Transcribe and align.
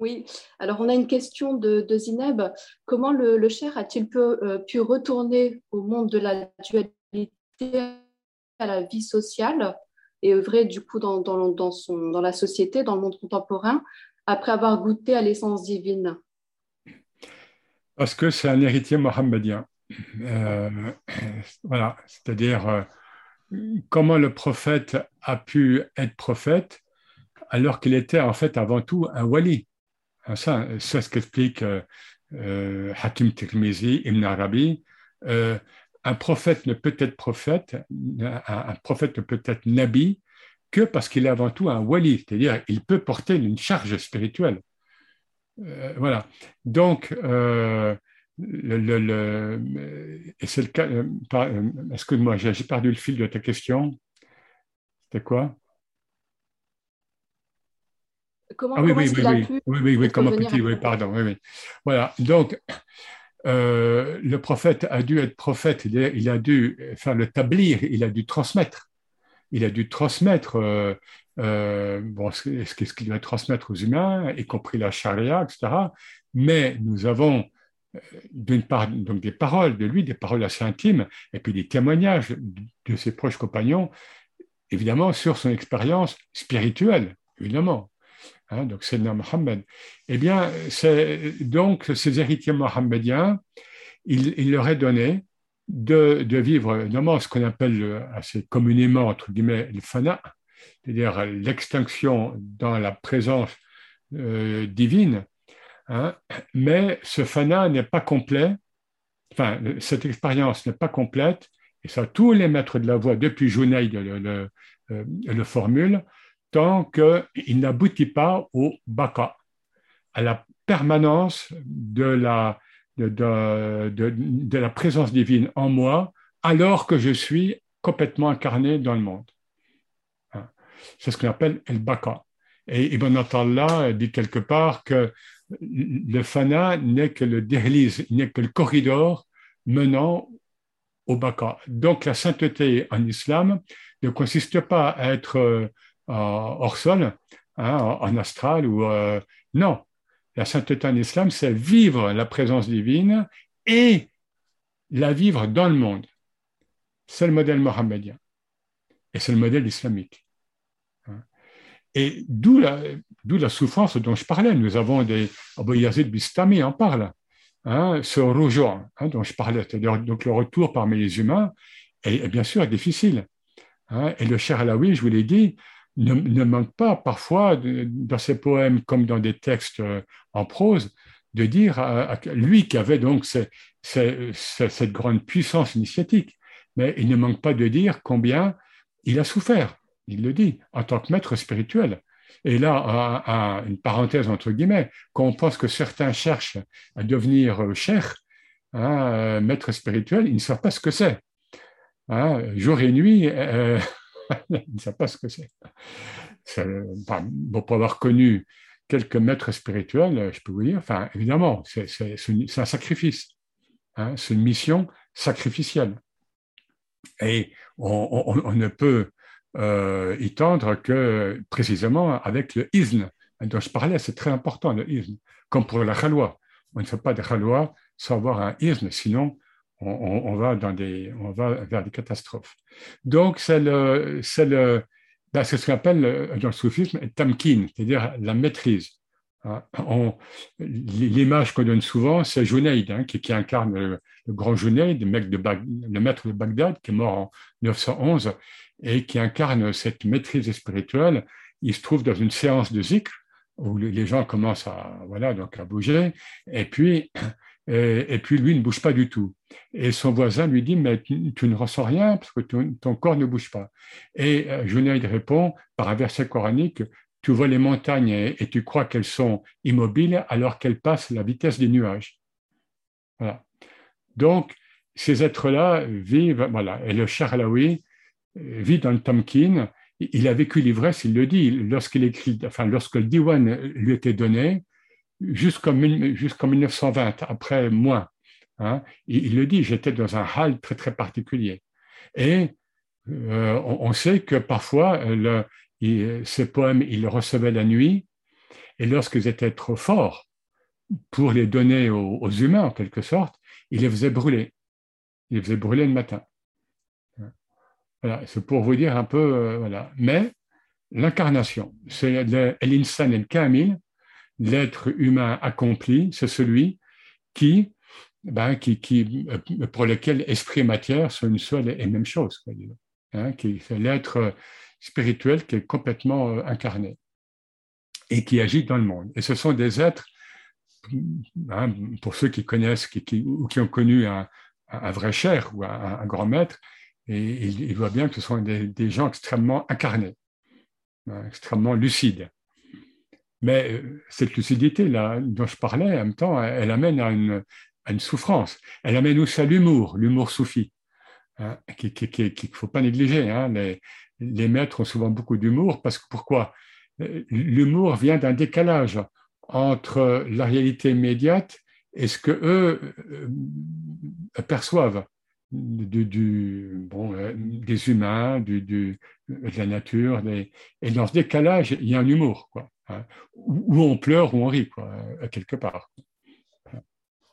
Oui, 0.00 0.24
alors 0.58 0.80
on 0.80 0.88
a 0.88 0.94
une 0.94 1.06
question 1.06 1.52
de, 1.52 1.86
Zineb. 1.96 2.40
Comment 2.86 3.12
le, 3.12 3.48
Cher 3.50 3.76
a-t-il 3.76 4.08
pu, 4.08 4.18
euh, 4.18 4.58
pu, 4.58 4.80
retourner 4.80 5.62
au 5.70 5.82
monde 5.82 6.08
de 6.08 6.18
la 6.18 6.50
dualité, 6.64 7.92
à 8.58 8.66
la 8.66 8.82
vie 8.82 9.02
sociale 9.02 9.76
et 10.22 10.32
œuvrer 10.32 10.64
du 10.64 10.80
coup 10.80 10.98
dans 10.98 12.20
la 12.22 12.32
société, 12.32 12.82
dans 12.82 12.94
le 12.94 13.02
monde 13.02 13.18
contemporain, 13.20 13.82
après 14.26 14.52
avoir 14.52 14.82
goûté 14.82 15.14
à 15.14 15.20
l'essence 15.20 15.64
divine? 15.64 16.16
Parce 17.94 18.14
que 18.14 18.30
c'est 18.30 18.48
un 18.48 18.60
héritier 18.62 18.96
mohammedien. 18.96 19.66
Euh, 20.22 20.70
voilà, 21.62 21.96
c'est-à-dire 22.06 22.68
euh, 22.68 22.82
comment 23.90 24.16
le 24.16 24.32
prophète 24.32 24.96
a 25.20 25.36
pu 25.36 25.82
être 25.96 26.16
prophète 26.16 26.80
alors 27.50 27.80
qu'il 27.80 27.92
était 27.92 28.20
en 28.20 28.32
fait 28.32 28.56
avant 28.56 28.80
tout 28.80 29.06
un 29.12 29.24
wali. 29.24 29.66
Ah, 30.30 30.36
ça, 30.36 30.68
c'est 30.78 31.02
ce 31.02 31.10
qu'explique 31.10 31.62
euh, 31.62 31.80
euh, 32.34 32.92
Hakim 33.02 33.32
Tirmizi, 33.32 34.00
Ibn 34.04 34.22
Arabi. 34.22 34.84
Euh, 35.24 35.58
un 36.04 36.14
prophète 36.14 36.66
ne 36.66 36.74
peut 36.74 36.94
être 37.00 37.16
prophète, 37.16 37.76
un, 38.20 38.74
prophète 38.84 39.16
ne 39.16 39.22
peut 39.22 39.42
être 39.44 39.66
nabi 39.66 40.20
que 40.70 40.82
parce 40.82 41.08
qu'il 41.08 41.26
est 41.26 41.28
avant 41.28 41.50
tout 41.50 41.68
un 41.68 41.80
wali, 41.80 42.18
c'est-à-dire 42.18 42.62
il 42.68 42.84
peut 42.84 43.00
porter 43.00 43.34
une 43.34 43.58
charge 43.58 43.96
spirituelle. 43.96 44.60
voilà. 45.96 46.26
Donc, 46.64 47.10
le, 47.20 47.98
c'est 50.44 50.62
le 50.62 50.68
cas. 50.68 50.88
Excuse-moi, 51.92 52.36
j'ai 52.36 52.64
perdu 52.64 52.90
le 52.90 52.96
fil 52.96 53.16
de 53.16 53.26
ta 53.26 53.40
question. 53.40 53.98
C'était 55.04 55.24
quoi? 55.24 55.56
Comment, 58.60 58.74
ah 58.76 58.82
oui, 58.82 58.92
oui, 58.94 59.08
oui, 59.08 59.22
oui, 59.24 59.44
pu 59.46 59.62
oui, 59.64 59.96
oui, 59.96 60.08
comment 60.10 60.32
petit, 60.32 60.60
oui, 60.60 60.76
pardon, 60.76 61.10
oui, 61.14 61.22
oui. 61.22 61.36
Voilà, 61.86 62.12
donc 62.18 62.60
euh, 63.46 64.20
le 64.22 64.38
prophète 64.38 64.86
a 64.90 65.02
dû 65.02 65.18
être 65.18 65.34
prophète, 65.34 65.86
il 65.86 66.28
a, 66.28 66.36
dû 66.36 66.78
faire 66.94 67.14
le 67.14 67.26
tablir, 67.26 67.82
il 67.82 68.04
a 68.04 68.10
dû 68.10 68.26
transmettre. 68.26 68.90
Il 69.50 69.64
a 69.64 69.70
dû 69.70 69.88
transmettre 69.88 70.56
euh, 70.56 70.92
euh, 71.38 72.02
bon, 72.04 72.30
ce, 72.32 72.62
ce 72.66 72.92
qu'il 72.92 73.08
doit 73.08 73.18
transmettre 73.18 73.70
aux 73.70 73.76
humains, 73.76 74.34
y 74.36 74.44
compris 74.44 74.76
la 74.76 74.90
charia, 74.90 75.42
etc. 75.42 75.72
Mais 76.34 76.76
nous 76.82 77.06
avons 77.06 77.46
d'une 78.30 78.62
part 78.62 78.88
donc 78.88 79.20
des 79.20 79.32
paroles 79.32 79.78
de 79.78 79.86
lui, 79.86 80.04
des 80.04 80.12
paroles 80.12 80.44
assez 80.44 80.64
intimes, 80.64 81.06
et 81.32 81.40
puis 81.40 81.54
des 81.54 81.66
témoignages 81.66 82.36
de 82.84 82.96
ses 82.96 83.16
proches 83.16 83.38
compagnons, 83.38 83.90
évidemment 84.70 85.14
sur 85.14 85.38
son 85.38 85.48
expérience 85.48 86.18
spirituelle, 86.34 87.16
évidemment. 87.40 87.89
Hein, 88.50 88.64
donc 88.64 88.84
le 88.90 89.14
Mohammed. 89.14 89.62
Eh 90.08 90.18
bien, 90.18 90.50
donc 91.40 91.90
ces 91.94 92.18
héritiers 92.18 92.52
mohammediens, 92.52 93.40
il, 94.04 94.50
leur 94.50 94.68
est 94.68 94.76
donné 94.76 95.24
de, 95.68 96.24
vivre 96.38 96.76
notamment 96.76 97.20
ce 97.20 97.28
qu'on 97.28 97.44
appelle 97.44 98.08
assez 98.14 98.46
communément, 98.46 99.06
entre 99.06 99.30
guillemets, 99.30 99.70
le 99.72 99.80
fana, 99.80 100.20
c'est-à-dire 100.82 101.24
l'extinction 101.26 102.34
dans 102.38 102.78
la 102.78 102.92
présence 102.92 103.56
euh, 104.14 104.66
divine. 104.66 105.24
Hein. 105.92 106.14
mais 106.54 107.00
ce 107.02 107.24
fana 107.24 107.68
n'est 107.68 107.82
pas 107.82 108.00
complet, 108.00 108.54
enfin, 109.32 109.60
cette 109.80 110.04
expérience 110.04 110.64
n'est 110.64 110.72
pas 110.72 110.88
complète, 110.88 111.50
et 111.82 111.88
ça, 111.88 112.06
tous 112.06 112.32
les 112.32 112.46
maîtres 112.46 112.78
de 112.78 112.86
la 112.86 112.96
voix, 112.96 113.16
depuis 113.16 113.48
Junaid 113.48 113.92
le, 113.92 114.18
le, 114.18 114.48
euh, 114.90 115.04
le 115.24 115.44
formule, 115.44 116.04
tant 116.50 116.84
qu'il 116.84 117.60
n'aboutit 117.60 118.06
pas 118.06 118.48
au 118.52 118.74
baka, 118.86 119.36
à 120.14 120.22
la 120.22 120.46
permanence 120.66 121.52
de 121.64 122.04
la, 122.04 122.58
présence 124.74 125.12
divine 125.12 125.50
en 125.54 125.68
moi, 125.68 126.12
alors 126.42 126.86
que 126.86 126.98
je 126.98 127.10
suis 127.10 127.56
complètement 127.80 128.30
incarné 128.30 128.78
dans 128.78 128.94
le 128.94 129.00
monde. 129.00 129.30
Hein. 130.32 130.48
C'est 130.98 131.10
ce 131.10 131.16
qu'on 131.16 131.28
appelle 131.28 131.62
el 131.66 131.78
baka. 131.78 132.24
Et 132.66 132.94
Ibn 132.94 133.16
Atallah 133.16 133.92
dit 133.92 134.12
quelque 134.12 134.38
part 134.38 134.84
que 134.84 135.12
le 135.60 136.22
fana 136.22 136.76
n'est 136.76 137.12
que 137.12 137.24
le 137.24 137.42
déhlise, 137.42 138.06
n'est 138.10 138.30
que 138.30 138.40
le 138.40 138.48
corridor 138.48 139.26
menant 139.66 140.28
au 141.06 141.16
baka. 141.16 141.58
Donc 141.66 142.04
la 142.04 142.14
sainteté 142.14 142.86
en 142.90 143.04
islam 143.06 143.60
ne 144.02 144.10
consiste 144.10 144.60
pas 144.60 144.90
à 144.90 145.12
être 145.12 145.70
hors 146.10 146.76
sol, 146.76 147.12
hein, 147.56 147.76
en 147.76 148.16
astral 148.16 148.66
ou 148.66 148.84
euh, 148.84 149.20
non. 149.54 149.80
La 150.36 150.44
sainteté 150.44 150.86
en 150.86 150.96
islam, 150.96 151.30
c'est 151.30 151.52
vivre 151.52 152.12
la 152.12 152.24
présence 152.24 152.68
divine 152.68 153.28
et 153.66 154.08
la 154.90 155.12
vivre 155.12 155.46
dans 155.46 155.68
le 155.68 155.74
monde. 155.74 156.06
C'est 157.06 157.26
le 157.26 157.32
modèle 157.32 157.58
mohammedien 157.58 158.16
et 159.12 159.18
c'est 159.18 159.32
le 159.32 159.38
modèle 159.38 159.66
islamique. 159.66 160.24
Hein. 161.06 161.22
Et 161.94 162.24
d'où 162.28 162.60
la, 162.60 162.80
d'où 163.24 163.38
la 163.38 163.48
souffrance 163.48 163.96
dont 163.96 164.14
je 164.14 164.24
parlais. 164.24 164.54
Nous 164.54 164.76
avons 164.76 165.02
des. 165.02 165.28
Abu 165.56 165.78
Yazid 165.78 166.10
Bistami 166.10 166.62
en 166.62 166.72
parle, 166.72 167.12
hein, 167.64 168.00
ce 168.02 168.20
rougeau 168.20 168.68
hein, 168.68 169.08
dont 169.08 169.22
je 169.22 169.34
parlais, 169.34 169.62
c'est-à-dire 169.68 169.98
donc 169.98 170.24
le 170.24 170.32
retour 170.32 170.72
parmi 170.72 170.98
les 170.98 171.18
humains 171.18 171.52
est, 172.04 172.28
bien 172.28 172.44
sûr 172.44 172.66
difficile. 172.66 173.26
Et 174.18 174.24
le 174.24 174.38
cher 174.38 174.60
Alaoui, 174.60 174.94
je 174.94 175.00
vous 175.00 175.08
l'ai 175.08 175.24
dit, 175.24 175.56
ne, 175.96 176.44
manque 176.44 176.74
pas 176.74 176.96
parfois, 176.96 177.56
dans 177.56 178.18
ses 178.18 178.40
poèmes 178.40 178.82
comme 178.82 179.06
dans 179.06 179.18
des 179.18 179.38
textes 179.38 179.80
euh, 179.80 180.02
en 180.32 180.44
prose, 180.44 180.94
de 181.34 181.46
dire 181.46 181.78
à, 181.78 182.18
lui 182.26 182.66
qui 182.66 182.76
avait 182.76 182.98
donc 182.98 183.24
cette 183.82 184.92
grande 184.92 185.24
puissance 185.24 185.74
initiatique, 185.74 186.38
mais 186.76 186.94
il 186.96 187.08
ne 187.08 187.16
manque 187.16 187.40
pas 187.40 187.54
de 187.54 187.68
dire 187.68 188.02
combien 188.02 188.56
il 189.04 189.18
a 189.20 189.24
souffert, 189.24 189.76
il 190.08 190.22
le 190.22 190.32
dit, 190.32 190.60
en 190.72 190.82
tant 190.82 190.98
que 190.98 191.12
maître 191.12 191.36
spirituel. 191.36 192.00
Et 192.44 192.58
là, 192.58 193.62
une 193.66 193.78
parenthèse 193.78 194.28
entre 194.28 194.50
guillemets, 194.50 194.90
quand 195.12 195.24
on 195.24 195.32
pense 195.32 195.56
que 195.56 195.68
certains 195.68 196.12
cherchent 196.12 196.58
à 196.96 197.02
devenir 197.02 197.62
euh, 197.62 197.74
cher, 197.74 198.16
hein, 198.72 199.12
euh, 199.12 199.40
maître 199.40 199.72
spirituel, 199.72 200.26
ils 200.26 200.34
ne 200.34 200.38
savent 200.38 200.60
pas 200.60 200.70
ce 200.70 200.80
que 200.80 200.90
c'est. 200.90 201.18
Hein, 202.08 202.42
jour 202.56 202.80
et 202.80 202.90
nuit, 202.90 203.28
ils 204.50 204.74
ne 204.74 204.80
savent 204.80 204.96
pas 204.96 205.06
ce 205.06 205.18
que 205.18 205.28
c'est. 205.28 205.50
pour 207.52 207.74
avoir 207.74 207.98
connu 207.98 208.46
quelques 208.88 209.16
maîtres 209.16 209.52
spirituels, 209.52 210.32
je 210.32 210.40
peux 210.44 210.52
vous 210.52 210.64
dire, 210.64 210.78
enfin, 210.78 211.08
évidemment, 211.14 211.62
c'est 211.64 211.86
un 212.58 212.64
sacrifice. 212.64 213.28
Hein, 213.96 214.14
c'est 214.16 214.34
une 214.34 214.42
mission 214.42 214.88
sacrificielle. 215.14 216.00
Et 217.20 217.52
on, 217.78 218.54
ne 218.54 218.68
peut 218.68 219.10
euh, 219.56 220.16
y 220.20 220.34
tendre 220.34 220.74
que 220.74 221.42
précisément 221.50 222.20
avec 222.22 222.54
le 222.54 222.68
izn 222.74 223.08
dont 223.40 223.60
je 223.60 223.70
parlais, 223.70 223.98
c'est 223.98 224.14
très 224.14 224.30
important 224.30 224.72
le 224.74 224.88
izn, 224.90 225.16
comme 225.48 225.66
pour 225.66 225.82
la 225.82 225.94
khalwa. 225.94 226.38
On 226.74 226.80
ne 226.80 226.86
fait 226.86 226.98
pas 226.98 227.14
de 227.14 227.22
khalwa 227.22 227.74
sans 227.96 228.16
avoir 228.16 228.40
un 228.40 228.56
izn, 228.60 228.90
sinon 228.90 229.38
on, 229.80 230.36
va 230.36 230.56
dans 230.56 230.72
des, 230.72 231.12
on 231.18 231.32
va 231.32 231.64
vers 231.64 231.82
des 231.84 231.90
catastrophes. 231.90 232.54
Donc, 233.04 233.38
c'est 233.38 233.60
le, 233.60 234.20
le, 234.38 234.82
ce 235.42 235.66
qu'on 235.66 235.72
appelle 235.72 236.30
dans 236.40 236.48
le 236.48 236.52
soufisme 236.52 237.00
tamkin, 237.14 237.66
c'est-à-dire 237.74 238.14
la 238.20 238.34
maîtrise. 238.34 239.00
Hein, 239.44 239.62
l'image 240.58 241.54
qu'on 241.54 241.62
donne 241.62 241.80
souvent, 241.80 242.24
c'est 242.24 242.44
Junaid, 242.44 242.90
hein, 242.90 243.04
qui, 243.04 243.32
incarne 243.32 243.74
le, 243.74 244.00
grand 244.28 244.54
Junaid, 244.54 245.00
le, 245.00 245.06
le 245.06 246.00
maître 246.00 246.28
de 246.28 246.32
Bagdad, 246.32 246.78
qui 246.82 246.90
est 246.90 246.94
mort 246.94 247.16
en 247.18 247.30
911, 247.62 248.34
et 248.82 249.06
qui 249.06 249.18
incarne 249.18 249.72
cette 249.72 250.04
maîtrise 250.04 250.50
spirituelle. 250.52 251.24
Il 251.62 251.74
se 251.74 251.82
trouve 251.82 252.02
dans 252.02 252.14
une 252.14 252.30
séance 252.30 252.72
de 252.72 252.82
zikr, 252.82 253.12
où 253.56 253.76
les 253.76 254.06
gens 254.06 254.24
commencent 254.24 254.66
à, 254.66 255.00
voilà, 255.06 255.34
donc 255.34 255.58
à 255.58 255.64
bouger, 255.64 256.12
et 256.50 256.64
puis 256.64 257.10
et, 257.66 258.18
puis 258.18 258.38
lui 258.38 258.54
ne 258.54 258.60
bouge 258.60 258.80
pas 258.80 258.92
du 258.92 259.08
tout. 259.08 259.34
Et 259.72 259.92
son 259.92 260.12
voisin 260.12 260.46
lui 260.46 260.62
dit, 260.62 260.76
mais 260.76 261.02
tu, 261.02 261.32
ne 261.42 261.54
ressens 261.54 261.84
rien 261.84 262.16
parce 262.16 262.32
que 262.32 262.40
ton, 262.40 262.96
corps 262.96 263.16
ne 263.16 263.26
bouge 263.26 263.50
pas. 263.50 263.70
Et 264.14 264.50
euh, 264.50 264.66
Junaid 264.66 265.04
répond 265.04 265.54
par 265.76 265.88
un 265.88 265.94
verset 265.94 266.28
coranique, 266.28 266.82
tu 267.22 267.32
vois 267.32 267.48
les 267.48 267.58
montagnes 267.58 268.08
et, 268.08 268.48
tu 268.50 268.64
crois 268.64 268.86
qu'elles 268.86 269.04
sont 269.04 269.42
immobiles 269.64 270.24
alors 270.28 270.58
qu'elles 270.58 270.80
passent 270.80 271.10
la 271.10 271.22
vitesse 271.22 271.58
des 271.58 271.68
nuages. 271.68 272.18
Voilà. 273.18 273.44
Donc, 274.16 274.54
ces 274.94 275.22
êtres-là 275.22 275.84
vivent, 275.86 276.48
voilà, 276.50 276.80
et 276.84 276.92
le 276.92 277.06
Charlaoui 277.06 277.84
euh, 278.36 278.62
vit 278.62 278.78
dans 278.78 278.90
le 278.90 279.00
Tamkin. 279.00 279.70
Il 280.00 280.26
a 280.28 280.34
vécu 280.34 280.62
l'ivresse, 280.62 281.04
il 281.04 281.14
le 281.14 281.26
dit, 281.26 281.50
lorsqu'il 281.50 282.04
écrit, 282.04 282.38
enfin, 282.44 282.64
lorsque 282.64 282.96
le 282.96 283.04
Diwan 283.04 283.54
lui 283.74 283.92
était 283.92 284.14
donné, 284.14 284.64
jusqu'en 285.20 285.72
1920, 285.72 287.22
après 287.22 287.70
moi. 287.70 288.12
Hein, 288.58 288.82
il, 289.06 289.36
le 289.36 289.46
dit, 289.46 289.64
j'étais 289.64 289.92
dans 289.92 290.16
un 290.16 290.26
hall 290.36 290.60
très 290.60 290.74
très 290.74 290.94
particulier. 290.94 291.62
Et 292.14 292.50
euh, 293.08 293.60
on, 293.64 293.92
sait 293.92 294.20
que 294.20 294.36
parfois, 294.36 295.04
le, 295.04 295.44
ces 296.24 296.52
poèmes, 296.52 296.82
il 296.82 297.02
les 297.02 297.08
recevait 297.08 297.50
la 297.50 297.64
nuit, 297.64 298.06
Et 298.78 298.86
lorsqu'ils 298.86 299.28
étaient 299.28 299.52
trop 299.52 299.76
forts 299.76 300.28
pour 301.10 301.32
les 301.32 301.46
donner 301.46 301.90
aux, 301.90 302.30
humains, 302.30 302.64
en 302.64 302.70
quelque 302.70 303.02
sorte, 303.02 303.36
ils 303.70 303.80
les 303.80 303.90
faisaient 303.90 304.10
brûler. 304.10 304.52
Ils 305.30 305.38
les 305.38 305.42
faisaient 305.42 305.56
brûler 305.56 305.86
le 305.86 305.92
matin. 305.92 306.22
Voilà, 308.02 308.26
c'est 308.26 308.44
pour 308.44 308.62
vous 308.62 308.76
dire 308.76 308.96
un 308.96 309.04
peu, 309.04 309.18
euh, 309.18 309.58
voilà. 309.58 309.92
Mais 309.96 310.32
l'incarnation, 310.90 311.74
c'est 311.88 312.24
l'insan 312.62 313.12
el 313.12 313.26
kamil, 313.26 313.78
l'être 314.40 314.88
humain 314.96 315.38
accompli, 315.42 316.10
c'est 316.12 316.26
celui 316.26 316.80
qui, 317.34 317.72
ben, 318.24 318.56
qui, 318.56 319.26
pour 319.72 319.86
lequel 319.86 320.24
esprit 320.26 320.60
et 320.60 320.64
matière 320.64 321.12
sont 321.12 321.28
une 321.28 321.38
seule 321.38 321.68
et 321.68 321.86
même 321.86 322.06
chose, 322.06 322.44
hein, 323.12 323.32
qui 323.32 323.60
c'est 323.60 323.78
l'être 323.78 324.34
spirituel 324.80 325.46
qui 325.46 325.56
est 325.56 325.66
complètement 325.66 326.30
euh, 326.30 326.42
incarné 326.44 326.96
et 328.08 328.24
qui 328.24 328.40
agit 328.40 328.64
dans 328.64 328.78
le 328.78 328.84
monde. 328.84 329.12
Et 329.14 329.20
ce 329.20 329.34
sont 329.34 329.52
des 329.52 329.80
êtres, 329.80 330.06
hein, 331.50 331.72
pour 332.02 332.14
ceux 332.14 332.28
qui 332.28 332.44
connaissent 332.44 332.86
qui, 332.86 333.22
ou 333.24 333.46
qui 333.46 333.60
ont 333.60 333.68
connu 333.68 334.06
un, 334.06 334.26
vrai 334.90 335.12
cher 335.12 335.50
ou 335.54 335.64
un, 335.64 336.06
grand 336.06 336.26
maître, 336.26 336.58
et 337.06 337.46
ils, 337.46 337.76
voient 337.76 337.90
bien 337.90 338.08
que 338.08 338.14
ce 338.14 338.20
sont 338.20 338.38
des, 338.38 338.90
gens 338.90 339.08
extrêmement 339.08 339.70
incarnés, 339.70 340.16
hein, 341.08 341.24
extrêmement 341.26 341.74
lucides. 341.74 342.30
Mais 343.42 343.72
euh, 343.72 344.02
cette 344.08 344.34
lucidité-là 344.34 345.20
dont 345.20 345.46
je 345.46 345.56
parlais, 345.56 345.86
en 345.86 346.04
même 346.04 346.14
temps, 346.14 346.42
elle, 346.42 346.70
amène 346.70 347.00
à 347.00 347.10
une, 347.10 347.42
souffrance. 347.98 348.60
Elle 348.84 348.96
amène 348.96 349.18
aussi 349.18 349.40
à 349.40 349.44
l'humour, 349.44 349.96
l'humour 349.96 350.30
soufi, 350.30 350.70
hein, 351.38 351.58
qu'il 351.76 351.92
ne 351.92 352.54
faut 352.54 352.68
pas 352.68 352.82
négliger. 352.82 353.24
Les, 353.52 353.80
les 354.20 354.48
maîtres 354.48 354.80
ont 354.80 354.84
souvent 354.84 355.10
beaucoup 355.10 355.36
d'humour 355.36 355.82
parce 355.82 355.98
que 355.98 356.04
pourquoi? 356.08 356.54
L'humour 357.30 357.96
vient 357.96 358.18
d'un 358.18 358.34
décalage 358.34 359.00
entre 359.48 360.26
la 360.28 360.44
réalité 360.44 360.90
immédiate 360.90 361.58
et 361.94 362.06
ce 362.06 362.18
que 362.18 362.30
eux 362.30 362.94
euh, 363.10 364.42
perçoivent 364.42 365.04
du, 365.50 366.72
bon, 366.76 367.14
euh, 367.14 367.32
des 367.36 367.88
humains, 367.88 368.38
du, 368.40 368.60
de 368.62 368.96
la 369.28 369.66
nature. 369.66 370.22
et 370.82 370.90
dans 370.92 371.06
ce 371.06 371.12
décalage, 371.12 371.72
il 371.72 371.88
y 371.88 371.94
a 371.94 372.00
un 372.00 372.06
humour, 372.06 372.48
quoi, 372.52 372.70
où 373.34 373.82
on 373.82 373.96
pleure 373.96 374.34
ou 374.34 374.44
on 374.44 374.46
rit, 374.46 374.68
quoi, 374.68 374.90
quelque 375.30 375.56
part. 375.56 375.90